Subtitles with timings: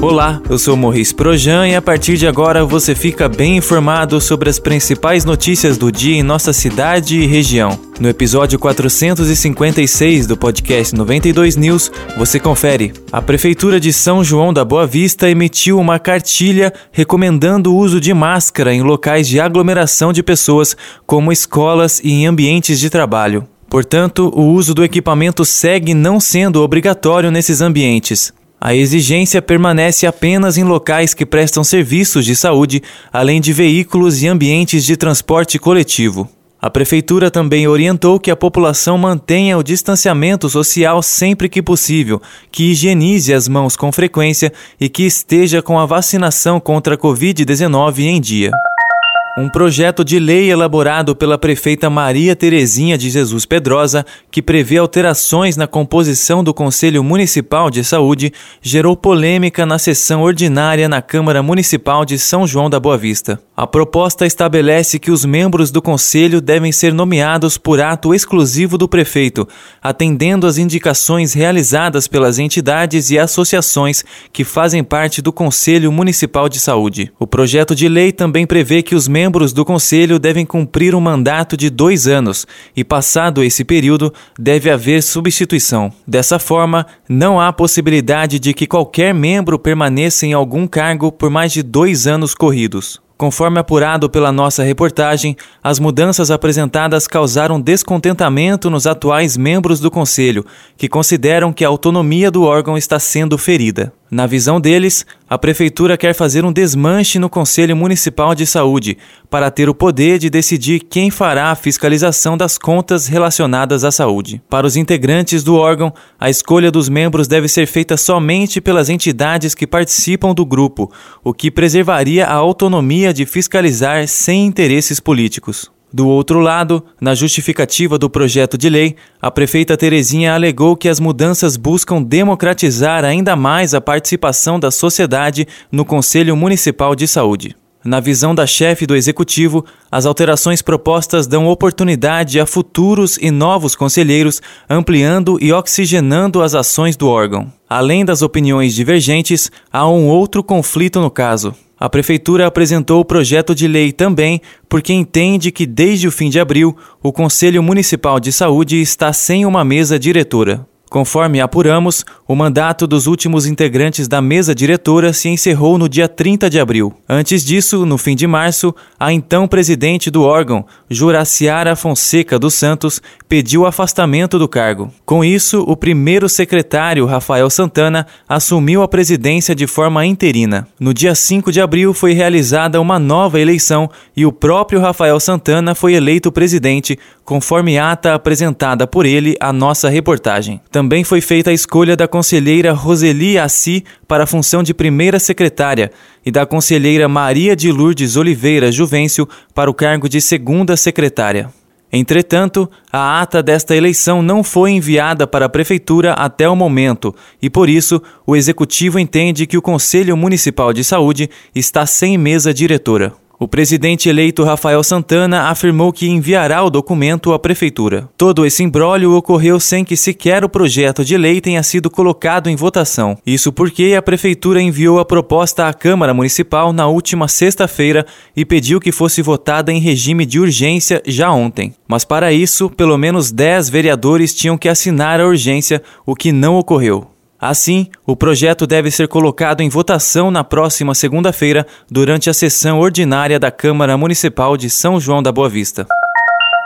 [0.00, 4.48] Olá, eu sou Morris Projan e a partir de agora você fica bem informado sobre
[4.48, 7.76] as principais notícias do dia em nossa cidade e região.
[7.98, 12.92] No episódio 456 do podcast 92 News, você confere.
[13.10, 18.14] A Prefeitura de São João da Boa Vista emitiu uma cartilha recomendando o uso de
[18.14, 20.76] máscara em locais de aglomeração de pessoas,
[21.08, 23.48] como escolas e em ambientes de trabalho.
[23.68, 28.32] Portanto, o uso do equipamento segue não sendo obrigatório nesses ambientes.
[28.60, 34.26] A exigência permanece apenas em locais que prestam serviços de saúde, além de veículos e
[34.26, 36.28] ambientes de transporte coletivo.
[36.60, 42.72] A Prefeitura também orientou que a população mantenha o distanciamento social sempre que possível, que
[42.72, 48.20] higienize as mãos com frequência e que esteja com a vacinação contra a Covid-19 em
[48.20, 48.50] dia.
[49.40, 55.56] Um projeto de lei elaborado pela prefeita Maria Terezinha de Jesus Pedrosa, que prevê alterações
[55.56, 62.04] na composição do Conselho Municipal de Saúde, gerou polêmica na sessão ordinária na Câmara Municipal
[62.04, 63.40] de São João da Boa Vista.
[63.56, 68.88] A proposta estabelece que os membros do conselho devem ser nomeados por ato exclusivo do
[68.88, 69.46] prefeito,
[69.80, 76.58] atendendo às indicações realizadas pelas entidades e associações que fazem parte do Conselho Municipal de
[76.58, 77.12] Saúde.
[77.20, 81.00] O projeto de lei também prevê que os membros membros do Conselho devem cumprir um
[81.00, 85.92] mandato de dois anos e, passado esse período, deve haver substituição.
[86.06, 91.52] Dessa forma, não há possibilidade de que qualquer membro permaneça em algum cargo por mais
[91.52, 93.02] de dois anos corridos.
[93.18, 100.46] Conforme apurado pela nossa reportagem, as mudanças apresentadas causaram descontentamento nos atuais membros do Conselho,
[100.74, 103.92] que consideram que a autonomia do órgão está sendo ferida.
[104.10, 108.96] Na visão deles, a Prefeitura quer fazer um desmanche no Conselho Municipal de Saúde
[109.28, 114.40] para ter o poder de decidir quem fará a fiscalização das contas relacionadas à saúde.
[114.48, 119.54] Para os integrantes do órgão, a escolha dos membros deve ser feita somente pelas entidades
[119.54, 120.90] que participam do grupo,
[121.22, 125.70] o que preservaria a autonomia de fiscalizar sem interesses políticos.
[125.92, 131.00] Do outro lado, na justificativa do projeto de lei, a prefeita Terezinha alegou que as
[131.00, 137.56] mudanças buscam democratizar ainda mais a participação da sociedade no Conselho Municipal de Saúde.
[137.82, 143.74] Na visão da chefe do executivo, as alterações propostas dão oportunidade a futuros e novos
[143.74, 147.50] conselheiros, ampliando e oxigenando as ações do órgão.
[147.66, 151.54] Além das opiniões divergentes, há um outro conflito no caso.
[151.80, 156.40] A Prefeitura apresentou o projeto de lei também porque entende que, desde o fim de
[156.40, 160.66] abril, o Conselho Municipal de Saúde está sem uma mesa diretora.
[160.88, 166.48] Conforme apuramos, o mandato dos últimos integrantes da mesa diretora se encerrou no dia 30
[166.48, 166.94] de abril.
[167.08, 173.02] Antes disso, no fim de março, a então presidente do órgão, Juraciara Fonseca dos Santos,
[173.28, 174.90] pediu afastamento do cargo.
[175.04, 180.66] Com isso, o primeiro secretário, Rafael Santana, assumiu a presidência de forma interina.
[180.80, 185.74] No dia 5 de abril foi realizada uma nova eleição e o próprio Rafael Santana
[185.74, 190.62] foi eleito presidente, conforme ata apresentada por ele à nossa reportagem.
[190.70, 195.90] Também foi feita a escolha da conselheira Roseli Assi para a função de primeira secretária
[196.24, 201.50] e da conselheira Maria de Lourdes Oliveira Juvencio para o cargo de segunda secretária.
[201.92, 207.50] Entretanto, a ata desta eleição não foi enviada para a Prefeitura até o momento e,
[207.50, 213.12] por isso, o Executivo entende que o Conselho Municipal de Saúde está sem mesa diretora.
[213.40, 218.08] O presidente eleito Rafael Santana afirmou que enviará o documento à prefeitura.
[218.16, 222.56] Todo esse imbróglio ocorreu sem que sequer o projeto de lei tenha sido colocado em
[222.56, 223.16] votação.
[223.24, 228.04] Isso porque a prefeitura enviou a proposta à Câmara Municipal na última sexta-feira
[228.36, 231.72] e pediu que fosse votada em regime de urgência já ontem.
[231.86, 236.56] Mas para isso, pelo menos 10 vereadores tinham que assinar a urgência, o que não
[236.56, 237.06] ocorreu.
[237.40, 243.38] Assim, o projeto deve ser colocado em votação na próxima segunda-feira, durante a sessão ordinária
[243.38, 245.86] da Câmara Municipal de São João da Boa Vista.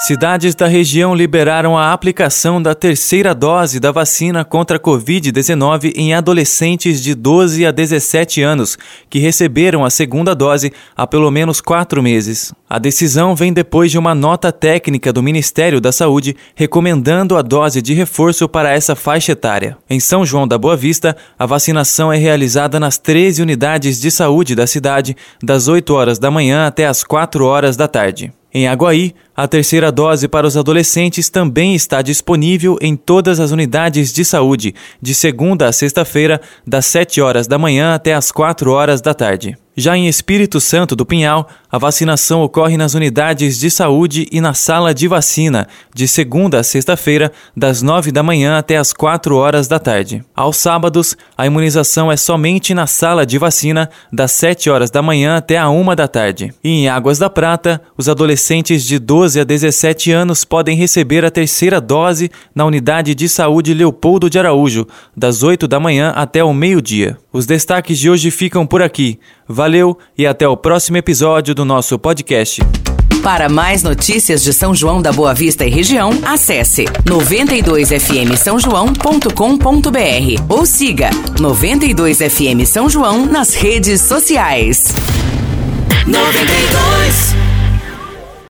[0.00, 6.14] Cidades da região liberaram a aplicação da terceira dose da vacina contra a Covid-19 em
[6.14, 8.78] adolescentes de 12 a 17 anos
[9.10, 12.54] que receberam a segunda dose há pelo menos quatro meses.
[12.70, 17.82] A decisão vem depois de uma nota técnica do Ministério da Saúde recomendando a dose
[17.82, 19.76] de reforço para essa faixa etária.
[19.90, 24.54] Em São João da Boa Vista, a vacinação é realizada nas 13 unidades de saúde
[24.54, 28.32] da cidade, das 8 horas da manhã até as 4 horas da tarde.
[28.52, 34.12] Em Aguaí, a terceira dose para os adolescentes também está disponível em todas as unidades
[34.12, 39.00] de saúde, de segunda a sexta-feira, das 7 horas da manhã até as 4 horas
[39.00, 39.56] da tarde.
[39.78, 44.52] Já em Espírito Santo do Pinhal, a vacinação ocorre nas unidades de saúde e na
[44.52, 49.68] sala de vacina, de segunda a sexta-feira, das nove da manhã até as quatro horas
[49.68, 50.24] da tarde.
[50.34, 55.36] Aos sábados, a imunização é somente na sala de vacina, das sete horas da manhã
[55.36, 56.52] até a uma da tarde.
[56.64, 61.30] E em Águas da Prata, os adolescentes de 12 a 17 anos podem receber a
[61.30, 64.86] terceira dose na unidade de saúde Leopoldo de Araújo,
[65.16, 67.18] das oito da manhã até o meio-dia.
[67.32, 69.18] Os destaques de hoje ficam por aqui.
[69.48, 72.62] Valeu e até o próximo episódio do nosso podcast.
[73.22, 79.28] Para mais notícias de São João da Boa Vista e região, acesse 92fm São João.com.br
[80.48, 84.94] ou siga 92fm São João nas redes sociais.
[86.06, 87.47] 92